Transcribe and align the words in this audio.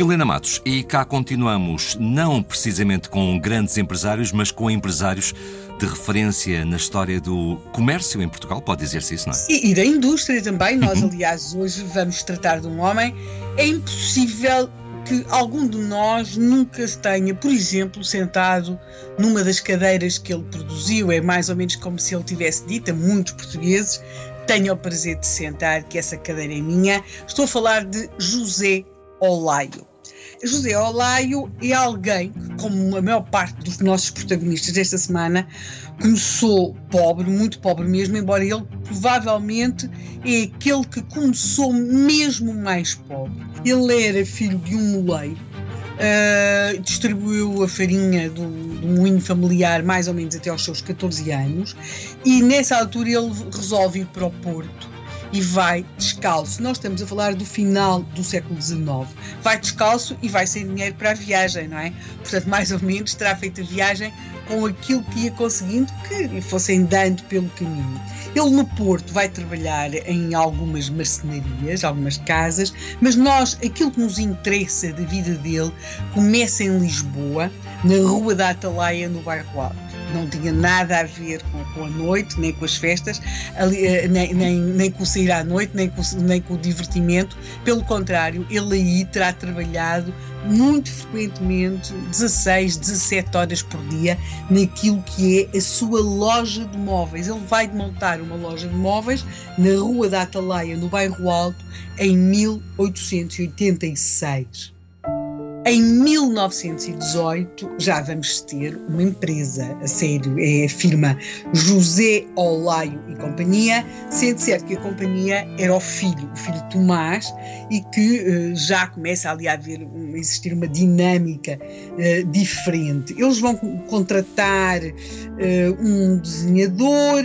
Helena 0.00 0.24
Matos, 0.24 0.62
e 0.64 0.82
cá 0.82 1.04
continuamos, 1.04 1.94
não 2.00 2.42
precisamente 2.42 3.10
com 3.10 3.38
grandes 3.38 3.76
empresários, 3.76 4.32
mas 4.32 4.50
com 4.50 4.70
empresários 4.70 5.34
de 5.78 5.86
referência 5.86 6.64
na 6.64 6.76
história 6.78 7.20
do 7.20 7.56
comércio 7.72 8.22
em 8.22 8.28
Portugal, 8.28 8.62
pode 8.62 8.82
dizer-se 8.82 9.14
isso, 9.14 9.28
não 9.28 9.34
é? 9.34 9.38
E, 9.48 9.70
e 9.70 9.74
da 9.74 9.84
indústria 9.84 10.42
também. 10.42 10.76
Nós, 10.76 11.02
aliás, 11.02 11.54
hoje 11.54 11.84
vamos 11.84 12.22
tratar 12.22 12.60
de 12.60 12.66
um 12.66 12.80
homem. 12.80 13.14
É 13.60 13.66
impossível 13.66 14.70
que 15.04 15.22
algum 15.28 15.68
de 15.68 15.76
nós 15.76 16.34
nunca 16.34 16.88
se 16.88 16.96
tenha, 16.96 17.34
por 17.34 17.50
exemplo, 17.50 18.02
sentado 18.02 18.80
numa 19.18 19.44
das 19.44 19.60
cadeiras 19.60 20.16
que 20.16 20.32
ele 20.32 20.44
produziu. 20.44 21.12
É 21.12 21.20
mais 21.20 21.50
ou 21.50 21.56
menos 21.56 21.76
como 21.76 21.98
se 21.98 22.14
ele 22.14 22.24
tivesse 22.24 22.64
dito 22.66 22.90
a 22.90 22.94
muitos 22.94 23.34
portugueses: 23.34 24.02
tenho 24.46 24.72
o 24.72 24.76
prazer 24.78 25.16
de 25.16 25.26
sentar, 25.26 25.82
que 25.84 25.98
essa 25.98 26.16
cadeira 26.16 26.54
é 26.54 26.60
minha. 26.62 27.04
Estou 27.28 27.44
a 27.44 27.48
falar 27.48 27.84
de 27.84 28.08
José 28.16 28.82
Olaio. 29.20 29.89
José 30.42 30.78
Olaio 30.78 31.52
é 31.62 31.72
alguém 31.72 32.32
que, 32.32 32.54
como 32.56 32.96
a 32.96 33.02
maior 33.02 33.22
parte 33.22 33.62
dos 33.62 33.78
nossos 33.80 34.10
protagonistas 34.10 34.72
desta 34.72 34.96
semana, 34.96 35.46
começou 36.00 36.74
pobre, 36.90 37.28
muito 37.28 37.58
pobre 37.58 37.86
mesmo, 37.86 38.16
embora 38.16 38.42
ele 38.42 38.64
provavelmente 38.84 39.90
é 40.24 40.44
aquele 40.44 40.84
que 40.86 41.02
começou 41.02 41.72
mesmo 41.72 42.54
mais 42.54 42.94
pobre. 42.94 43.44
Ele 43.64 44.02
era 44.02 44.24
filho 44.24 44.58
de 44.58 44.74
um 44.74 45.02
moleiro, 45.02 45.38
uh, 46.00 46.80
distribuiu 46.80 47.62
a 47.62 47.68
farinha 47.68 48.30
do, 48.30 48.46
do 48.80 48.88
moinho 48.88 49.20
familiar 49.20 49.82
mais 49.82 50.08
ou 50.08 50.14
menos 50.14 50.34
até 50.34 50.48
aos 50.48 50.64
seus 50.64 50.80
14 50.80 51.30
anos 51.30 51.76
e 52.24 52.42
nessa 52.42 52.78
altura 52.78 53.10
ele 53.10 53.30
resolve 53.52 54.00
ir 54.00 54.06
para 54.06 54.24
o 54.24 54.30
Porto 54.30 54.99
e 55.32 55.40
vai 55.40 55.84
descalço. 55.96 56.62
Nós 56.62 56.76
estamos 56.76 57.02
a 57.02 57.06
falar 57.06 57.34
do 57.34 57.44
final 57.44 58.02
do 58.02 58.22
século 58.22 58.60
XIX. 58.60 59.08
Vai 59.42 59.58
descalço 59.58 60.16
e 60.22 60.28
vai 60.28 60.46
sem 60.46 60.66
dinheiro 60.66 60.94
para 60.96 61.10
a 61.10 61.14
viagem, 61.14 61.68
não 61.68 61.78
é? 61.78 61.92
Portanto, 62.18 62.48
mais 62.48 62.70
ou 62.70 62.80
menos 62.80 63.14
terá 63.14 63.36
feito 63.36 63.60
a 63.60 63.64
viagem 63.64 64.12
com 64.48 64.66
aquilo 64.66 65.02
que 65.04 65.20
ia 65.20 65.30
conseguindo 65.32 65.92
que 66.08 66.26
lhe 66.26 66.42
fossem 66.42 66.84
dando 66.84 67.22
pelo 67.24 67.48
caminho. 67.50 68.00
Ele 68.34 68.50
no 68.50 68.64
Porto 68.64 69.12
vai 69.12 69.28
trabalhar 69.28 69.94
em 70.08 70.34
algumas 70.34 70.90
marcenarias, 70.90 71.84
algumas 71.84 72.18
casas, 72.18 72.72
mas 73.00 73.14
nós, 73.14 73.56
aquilo 73.64 73.92
que 73.92 74.00
nos 74.00 74.18
interessa 74.18 74.92
da 74.92 75.04
vida 75.04 75.34
dele, 75.36 75.72
começa 76.12 76.64
em 76.64 76.78
Lisboa, 76.78 77.50
na 77.84 77.96
Rua 77.96 78.34
da 78.34 78.50
Atalaia, 78.50 79.08
no 79.08 79.20
bairro 79.22 79.60
Alto 79.60 79.89
não 80.10 80.28
tinha 80.28 80.52
nada 80.52 81.00
a 81.00 81.04
ver 81.04 81.42
com, 81.44 81.64
com 81.72 81.84
a 81.84 81.90
noite, 81.90 82.38
nem 82.38 82.52
com 82.52 82.64
as 82.64 82.76
festas, 82.76 83.20
ali, 83.56 83.86
eh, 83.86 84.08
nem, 84.08 84.34
nem, 84.34 84.58
nem 84.58 84.90
com 84.90 85.02
o 85.02 85.06
sair 85.06 85.30
à 85.30 85.44
noite, 85.44 85.72
nem 85.74 85.88
com, 85.88 86.02
nem 86.18 86.40
com 86.40 86.54
o 86.54 86.58
divertimento. 86.58 87.36
Pelo 87.64 87.84
contrário, 87.84 88.46
ele 88.50 88.74
aí 88.74 89.04
terá 89.04 89.32
trabalhado 89.32 90.12
muito 90.44 90.90
frequentemente 90.90 91.92
16, 91.92 92.78
17 92.78 93.36
horas 93.36 93.62
por 93.62 93.80
dia 93.88 94.18
naquilo 94.48 95.02
que 95.02 95.48
é 95.52 95.56
a 95.56 95.60
sua 95.60 96.00
loja 96.00 96.64
de 96.64 96.78
móveis. 96.78 97.28
Ele 97.28 97.40
vai 97.46 97.68
montar 97.68 98.20
uma 98.20 98.34
loja 98.36 98.66
de 98.68 98.74
móveis 98.74 99.24
na 99.58 99.78
Rua 99.78 100.08
da 100.08 100.22
Atalaia, 100.22 100.76
no 100.76 100.88
bairro 100.88 101.30
Alto, 101.30 101.64
em 101.98 102.16
1886. 102.16 104.79
Em 105.66 105.82
1918 105.82 107.70
já 107.78 108.00
vamos 108.00 108.40
ter 108.40 108.80
uma 108.88 109.02
empresa 109.02 109.76
a 109.82 109.86
sério, 109.86 110.34
é 110.38 110.64
a 110.64 110.68
firma 110.70 111.14
José 111.52 112.24
Olaio 112.34 112.98
e 113.10 113.14
Companhia, 113.16 113.84
sendo 114.08 114.38
certo 114.38 114.64
que 114.64 114.76
a 114.76 114.80
companhia 114.80 115.46
era 115.58 115.74
o 115.74 115.80
filho, 115.80 116.30
o 116.32 116.36
filho 116.36 116.62
Tomás, 116.70 117.30
e 117.70 117.82
que 117.92 118.20
uh, 118.22 118.56
já 118.56 118.86
começa 118.86 119.30
ali 119.30 119.48
a 119.48 119.52
haver, 119.52 119.80
a 119.82 120.18
existir 120.18 120.54
uma 120.54 120.66
dinâmica 120.66 121.58
uh, 121.60 122.26
diferente. 122.30 123.14
Eles 123.18 123.38
vão 123.38 123.54
contratar 123.54 124.80
uh, 124.82 125.86
um 125.86 126.18
desenhador, 126.18 127.22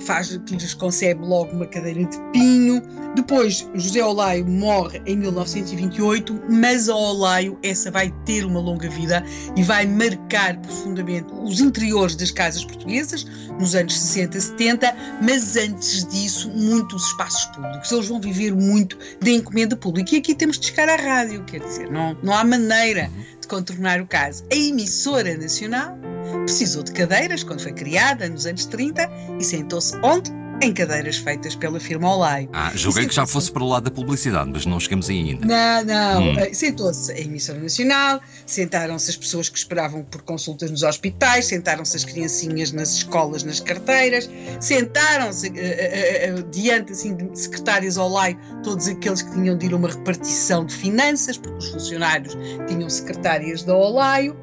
faz, 0.00 0.36
que 0.46 0.54
lhes 0.54 0.74
concebe 0.74 1.24
logo 1.24 1.52
uma 1.52 1.66
cadeira 1.66 2.04
de 2.04 2.18
pinho. 2.32 2.82
Depois, 3.14 3.68
José 3.74 4.04
Olaio 4.04 4.46
morre 4.46 5.00
em 5.06 5.16
1928, 5.16 6.42
mas 6.48 6.88
a 6.88 6.96
Olaio 6.96 7.58
vai 7.90 8.12
ter 8.24 8.44
uma 8.44 8.60
longa 8.60 8.88
vida 8.88 9.24
e 9.56 9.62
vai 9.62 9.86
marcar 9.86 10.56
profundamente 10.58 11.32
os 11.32 11.60
interiores 11.60 12.16
das 12.16 12.30
casas 12.30 12.64
portuguesas 12.64 13.24
nos 13.58 13.74
anos 13.74 13.98
60, 13.98 14.40
70, 14.40 14.96
mas 15.22 15.56
antes 15.56 16.04
disso, 16.06 16.50
muitos 16.50 17.06
espaços 17.06 17.44
públicos. 17.46 17.90
Eles 17.90 18.08
vão 18.08 18.20
viver 18.20 18.54
muito 18.54 18.98
da 19.20 19.30
encomenda 19.30 19.76
pública. 19.76 20.14
E 20.14 20.18
aqui 20.18 20.34
temos 20.34 20.58
de 20.58 20.66
chegar 20.66 20.88
à 20.88 20.96
rádio, 20.96 21.44
quer 21.44 21.60
dizer, 21.60 21.90
não, 21.90 22.16
não 22.22 22.34
há 22.34 22.44
maneira 22.44 23.10
de 23.40 23.46
contornar 23.46 24.00
o 24.00 24.06
caso. 24.06 24.44
A 24.50 24.54
emissora 24.54 25.36
nacional 25.36 25.96
Precisou 26.44 26.82
de 26.82 26.92
cadeiras 26.92 27.42
quando 27.42 27.62
foi 27.62 27.72
criada, 27.72 28.28
nos 28.28 28.46
anos 28.46 28.66
30, 28.66 29.10
e 29.38 29.44
sentou-se 29.44 29.96
onde? 30.02 30.43
Em 30.60 30.72
cadeiras 30.72 31.16
feitas 31.16 31.54
pela 31.54 31.78
firma 31.78 32.14
Olay. 32.14 32.48
Ah, 32.52 32.70
julguei 32.74 33.06
que 33.06 33.14
já 33.14 33.26
fosse 33.26 33.50
para 33.50 33.62
o 33.62 33.68
lado 33.68 33.84
da 33.84 33.90
publicidade, 33.90 34.50
mas 34.52 34.64
não 34.64 34.78
chegamos 34.80 35.10
aí 35.10 35.30
ainda. 35.30 35.46
Não, 35.46 35.84
não. 35.84 36.22
Hum. 36.22 36.38
Eh, 36.38 36.54
sentou-se 36.54 37.12
a 37.12 37.18
emissora 37.18 37.58
nacional, 37.58 38.20
sentaram-se 38.46 39.10
as 39.10 39.16
pessoas 39.16 39.48
que 39.48 39.58
esperavam 39.58 40.02
por 40.04 40.22
consultas 40.22 40.70
nos 40.70 40.82
hospitais, 40.82 41.46
sentaram-se 41.46 41.96
as 41.96 42.04
criancinhas 42.04 42.72
nas 42.72 42.90
escolas, 42.94 43.42
nas 43.42 43.60
carteiras, 43.60 44.30
sentaram-se 44.60 45.48
uh, 45.48 45.52
uh, 45.52 46.40
uh, 46.40 46.42
diante 46.50 46.92
assim, 46.92 47.14
de 47.14 47.38
secretários 47.38 47.96
Olay, 47.96 48.36
todos 48.62 48.88
aqueles 48.88 49.22
que 49.22 49.32
tinham 49.32 49.58
de 49.58 49.66
ir 49.66 49.72
a 49.72 49.76
uma 49.76 49.88
repartição 49.88 50.64
de 50.64 50.74
finanças, 50.74 51.36
porque 51.36 51.58
os 51.58 51.68
funcionários 51.70 52.36
tinham 52.68 52.88
secretárias 52.88 53.64
da 53.64 53.76
Olaio 53.76 54.36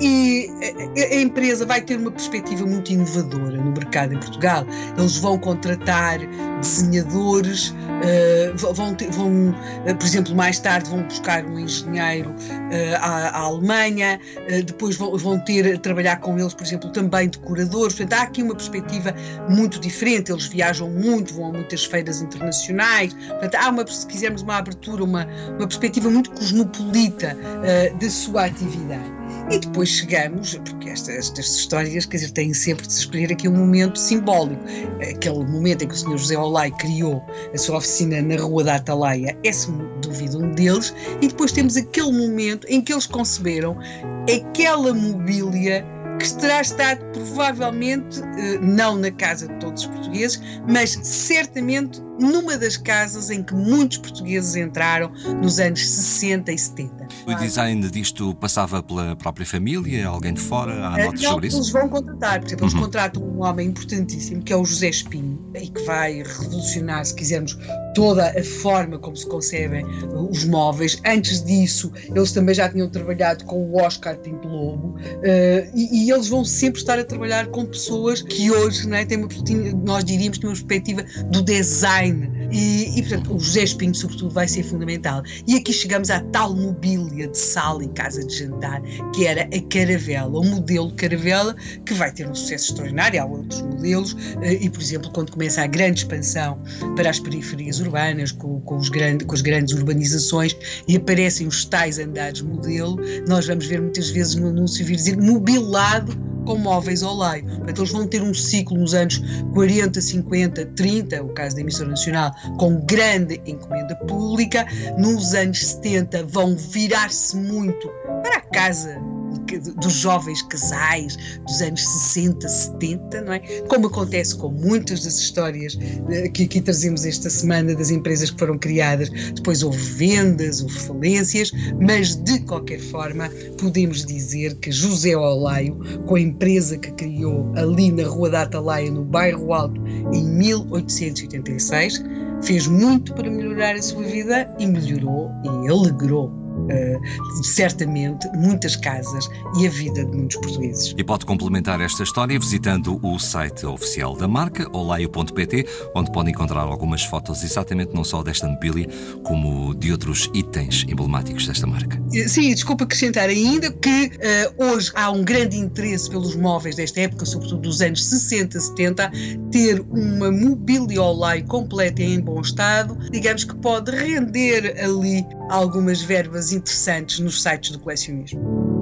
e 0.00 0.50
a 0.96 1.20
empresa 1.20 1.66
vai 1.66 1.80
ter 1.80 1.96
uma 1.98 2.10
perspectiva 2.10 2.64
muito 2.64 2.90
inovadora 2.92 3.56
no 3.56 3.72
mercado 3.72 4.14
em 4.14 4.18
Portugal. 4.18 4.64
Eles 4.96 5.16
vão 5.18 5.38
contratar 5.38 6.18
desenhadores, 6.60 7.70
uh, 7.70 8.74
vão, 8.74 8.94
ter, 8.94 9.10
vão 9.10 9.50
uh, 9.50 9.96
por 9.98 10.04
exemplo, 10.04 10.34
mais 10.34 10.58
tarde 10.58 10.88
vão 10.88 11.02
buscar 11.02 11.44
um 11.44 11.58
engenheiro 11.58 12.30
uh, 12.30 12.96
à, 13.00 13.28
à, 13.28 13.38
Alemanha, 13.40 14.18
depois 14.64 14.96
vão, 14.96 15.16
vão 15.16 15.38
ter 15.40 15.74
a 15.74 15.78
trabalhar 15.78 16.16
com 16.20 16.38
eles, 16.38 16.54
por 16.54 16.64
exemplo, 16.64 16.90
também 16.92 17.28
decoradores. 17.28 17.94
Portanto, 17.94 18.18
há 18.18 18.22
aqui 18.22 18.42
uma 18.42 18.54
perspectiva 18.54 19.14
muito 19.48 19.78
diferente. 19.80 20.32
Eles 20.32 20.46
viajam 20.46 20.88
muito, 20.88 21.34
vão 21.34 21.50
a 21.50 21.52
muitas 21.52 21.84
feiras 21.84 22.22
internacionais. 22.22 23.12
Portanto, 23.14 23.54
há 23.56 23.68
uma, 23.68 23.86
se 23.86 24.06
quisermos, 24.06 24.42
uma 24.42 24.58
abertura, 24.58 25.04
uma, 25.04 25.26
uma 25.58 25.66
perspectiva 25.66 26.10
muito 26.10 26.30
cosmopolita 26.30 27.36
da 28.00 28.10
sua 28.10 28.46
atividade. 28.46 29.19
E 29.50 29.58
depois 29.58 29.88
chegamos, 29.88 30.54
porque 30.54 30.90
estas, 30.90 31.16
estas 31.16 31.56
histórias, 31.56 32.06
quer 32.06 32.18
dizer, 32.18 32.30
têm 32.30 32.54
sempre 32.54 32.86
de 32.86 32.92
se 32.92 33.00
escolher 33.00 33.32
aqui 33.32 33.48
um 33.48 33.56
momento 33.56 33.98
simbólico. 33.98 34.62
Aquele 35.00 35.44
momento 35.44 35.82
em 35.82 35.88
que 35.88 35.94
o 35.94 35.96
Sr. 35.96 36.18
José 36.18 36.38
Olay 36.38 36.70
criou 36.72 37.22
a 37.52 37.58
sua 37.58 37.78
oficina 37.78 38.22
na 38.22 38.36
Rua 38.36 38.62
da 38.62 38.76
Atalaia 38.76 39.36
é, 39.44 39.52
sem 39.52 39.74
dúvida, 40.02 40.38
um 40.38 40.52
deles. 40.52 40.94
E 41.20 41.28
depois 41.28 41.50
temos 41.50 41.76
aquele 41.76 42.12
momento 42.12 42.64
em 42.68 42.80
que 42.80 42.92
eles 42.92 43.06
conceberam 43.06 43.76
aquela 44.32 44.94
mobília 44.94 45.84
que 46.20 46.34
terá 46.34 46.60
estado 46.60 47.02
provavelmente 47.12 48.20
eh, 48.20 48.58
não 48.60 48.96
na 48.96 49.10
casa 49.10 49.48
de 49.48 49.54
todos 49.58 49.82
os 49.84 49.88
portugueses, 49.88 50.40
mas 50.68 50.90
certamente 51.02 52.00
numa 52.20 52.56
das 52.56 52.76
casas 52.76 53.30
em 53.30 53.42
que 53.42 53.54
muitos 53.54 53.98
portugueses 53.98 54.56
entraram 54.56 55.10
nos 55.40 55.58
anos 55.58 55.86
60 55.86 56.52
e 56.52 56.58
70. 56.58 57.08
O 57.26 57.34
design 57.34 57.88
disto 57.90 58.34
passava 58.34 58.82
pela 58.82 59.16
própria 59.16 59.46
família, 59.46 60.06
alguém 60.06 60.34
de 60.34 60.40
fora? 60.40 60.86
Há 60.86 61.04
notas 61.04 61.22
não, 61.22 61.30
sobre 61.30 61.48
isso? 61.48 61.56
Eles 61.56 61.70
vão 61.70 61.88
contratar, 61.88 62.40
por 62.40 62.46
exemplo, 62.46 62.64
eles 62.64 62.74
uhum. 62.74 62.80
contratam 62.80 63.22
um 63.22 63.42
homem 63.42 63.68
importantíssimo 63.68 64.42
que 64.42 64.52
é 64.52 64.56
o 64.56 64.64
José 64.64 64.88
Espinho 64.88 65.38
e 65.54 65.68
que 65.68 65.82
vai 65.82 66.22
revolucionar, 66.22 67.04
se 67.04 67.14
quisermos, 67.14 67.58
toda 67.94 68.30
a 68.38 68.44
forma 68.44 68.98
como 68.98 69.16
se 69.16 69.26
concebem 69.26 69.84
os 70.30 70.44
móveis. 70.44 71.00
Antes 71.06 71.44
disso, 71.44 71.92
eles 72.14 72.32
também 72.32 72.54
já 72.54 72.68
tinham 72.68 72.88
trabalhado 72.88 73.44
com 73.44 73.56
o 73.56 73.76
Oscar 73.82 74.16
Pinto 74.18 74.46
Lobo 74.46 74.88
uh, 74.88 75.70
e, 75.74 76.04
e, 76.04 76.10
eles 76.10 76.28
vão 76.28 76.44
sempre 76.44 76.80
estar 76.80 76.98
a 76.98 77.04
trabalhar 77.04 77.48
com 77.48 77.64
pessoas 77.64 78.22
que 78.22 78.50
hoje 78.50 78.88
não 78.88 78.96
é, 78.96 79.04
têm 79.04 79.18
uma, 79.18 79.28
nós 79.84 80.04
diríamos, 80.04 80.38
têm 80.38 80.48
uma 80.48 80.54
perspectiva 80.54 81.04
do 81.30 81.42
design 81.42 82.09
E, 82.52 82.98
e, 82.98 83.02
portanto, 83.02 83.34
o 83.34 83.38
José 83.38 83.64
Espinho, 83.64 83.94
sobretudo, 83.94 84.32
vai 84.32 84.48
ser 84.48 84.62
fundamental. 84.62 85.22
E 85.46 85.56
aqui 85.56 85.72
chegamos 85.72 86.10
à 86.10 86.20
tal 86.20 86.54
mobília 86.54 87.28
de 87.28 87.38
sala 87.38 87.84
e 87.84 87.88
casa 87.88 88.24
de 88.24 88.38
jantar, 88.38 88.82
que 89.14 89.26
era 89.26 89.42
a 89.42 89.62
caravela, 89.68 90.38
o 90.38 90.44
modelo 90.44 90.92
caravela, 90.94 91.54
que 91.84 91.94
vai 91.94 92.12
ter 92.12 92.28
um 92.28 92.34
sucesso 92.34 92.70
extraordinário. 92.70 93.22
Há 93.22 93.24
outros 93.24 93.62
modelos, 93.62 94.16
eh, 94.42 94.54
e, 94.54 94.70
por 94.70 94.80
exemplo, 94.80 95.10
quando 95.12 95.32
começa 95.32 95.62
a 95.62 95.66
grande 95.66 96.00
expansão 96.00 96.60
para 96.96 97.10
as 97.10 97.20
periferias 97.20 97.80
urbanas, 97.80 98.32
com, 98.32 98.60
com, 98.60 98.76
os 98.76 98.88
grande, 98.88 99.24
com 99.24 99.34
as 99.34 99.42
grandes 99.42 99.74
urbanizações, 99.74 100.56
e 100.88 100.96
aparecem 100.96 101.46
os 101.46 101.64
tais 101.64 101.98
andares 101.98 102.42
modelo, 102.42 102.96
nós 103.28 103.46
vamos 103.46 103.66
ver 103.66 103.80
muitas 103.80 104.10
vezes 104.10 104.34
no 104.34 104.48
anúncio 104.48 104.84
vir 104.84 104.96
dizer 104.96 105.16
mobilado 105.16 106.29
com 106.44 106.56
móveis 106.56 107.02
ao 107.02 107.16
leio. 107.16 107.44
Portanto, 107.44 107.78
eles 107.78 107.92
vão 107.92 108.06
ter 108.06 108.22
um 108.22 108.34
ciclo 108.34 108.78
nos 108.78 108.94
anos 108.94 109.20
40, 109.52 110.00
50, 110.00 110.66
30, 110.66 111.22
o 111.22 111.28
caso 111.30 111.56
da 111.56 111.62
emissora 111.62 111.90
nacional, 111.90 112.32
com 112.58 112.80
grande 112.86 113.40
encomenda 113.46 113.94
pública. 114.06 114.66
Nos 114.98 115.34
anos 115.34 115.64
70 115.64 116.24
vão 116.24 116.56
virar-se 116.56 117.36
muito 117.36 117.88
para 118.22 118.38
a 118.38 118.40
casa 118.40 119.19
dos 119.58 119.92
jovens 119.92 120.42
casais 120.42 121.16
dos 121.46 121.60
anos 121.60 121.80
60, 121.80 122.48
70, 122.48 123.20
não 123.22 123.32
é? 123.32 123.38
Como 123.68 123.86
acontece 123.86 124.36
com 124.36 124.50
muitas 124.50 125.04
das 125.04 125.18
histórias 125.18 125.78
eh, 126.10 126.28
que 126.28 126.44
aqui 126.44 126.60
trazemos 126.60 127.04
esta 127.04 127.28
semana 127.28 127.74
das 127.74 127.90
empresas 127.90 128.30
que 128.30 128.38
foram 128.38 128.58
criadas, 128.58 129.10
depois 129.34 129.62
houve 129.62 129.78
vendas, 129.78 130.62
houve 130.62 130.78
falências, 130.78 131.50
mas 131.80 132.16
de 132.16 132.40
qualquer 132.40 132.80
forma 132.80 133.30
podemos 133.58 134.04
dizer 134.04 134.54
que 134.56 134.70
José 134.70 135.16
Olaio, 135.16 135.78
com 136.06 136.14
a 136.14 136.20
empresa 136.20 136.78
que 136.78 136.90
criou 136.92 137.52
ali 137.56 137.90
na 137.90 138.06
Rua 138.06 138.30
da 138.30 138.42
Atalaia, 138.42 138.90
no 138.90 139.04
bairro 139.04 139.52
Alto, 139.52 139.80
em 140.12 140.24
1886, 140.24 142.02
fez 142.42 142.66
muito 142.66 143.14
para 143.14 143.30
melhorar 143.30 143.74
a 143.74 143.82
sua 143.82 144.02
vida 144.02 144.52
e 144.58 144.66
melhorou 144.66 145.30
e 145.44 145.68
alegrou 145.68 146.39
uh, 146.60 147.44
certamente 147.44 148.28
muitas 148.34 148.76
casas 148.76 149.28
e 149.58 149.66
a 149.66 149.70
vida 149.70 150.04
de 150.04 150.16
muitos 150.16 150.36
portugueses. 150.36 150.94
E 150.96 151.04
pode 151.04 151.26
complementar 151.26 151.80
esta 151.80 152.02
história 152.02 152.38
visitando 152.38 153.00
o 153.02 153.18
site 153.18 153.66
oficial 153.66 154.16
da 154.16 154.28
marca, 154.28 154.66
olaio.pt, 154.72 155.66
onde 155.94 156.10
pode 156.12 156.30
encontrar 156.30 156.62
algumas 156.62 157.04
fotos 157.04 157.42
exatamente 157.42 157.94
não 157.94 158.04
só 158.04 158.22
desta 158.22 158.46
mobília, 158.46 158.88
como 159.24 159.74
de 159.74 159.92
outros 159.92 160.30
itens 160.34 160.84
emblemáticos 160.88 161.46
desta 161.46 161.66
marca. 161.66 162.00
Eh, 162.12 162.28
sim, 162.28 162.52
desculpa 162.52 162.84
acrescentar 162.84 163.28
ainda 163.28 163.70
que 163.72 164.10
uh, 164.58 164.64
hoje 164.64 164.90
há 164.94 165.10
um 165.10 165.22
grande 165.24 165.56
interesse 165.56 166.10
pelos 166.10 166.34
móveis 166.36 166.76
desta 166.76 167.00
época, 167.00 167.24
sobretudo 167.24 167.62
dos 167.62 167.80
anos 167.80 168.04
60, 168.04 168.58
70, 168.60 169.12
ter 169.50 169.80
uma 169.90 170.30
mobília 170.30 171.02
Olaio 171.02 171.44
completa 171.46 172.02
e 172.02 172.14
em 172.14 172.20
bom 172.20 172.40
estado, 172.40 172.96
digamos 173.10 173.44
que 173.44 173.54
pode 173.56 173.90
render 173.90 174.76
ali 174.82 175.24
algumas 175.50 176.02
verbas 176.02 176.49
interessantes 176.52 177.18
nos 177.18 177.42
sites 177.42 177.70
do 177.70 177.78
colecionismo. 177.78 178.79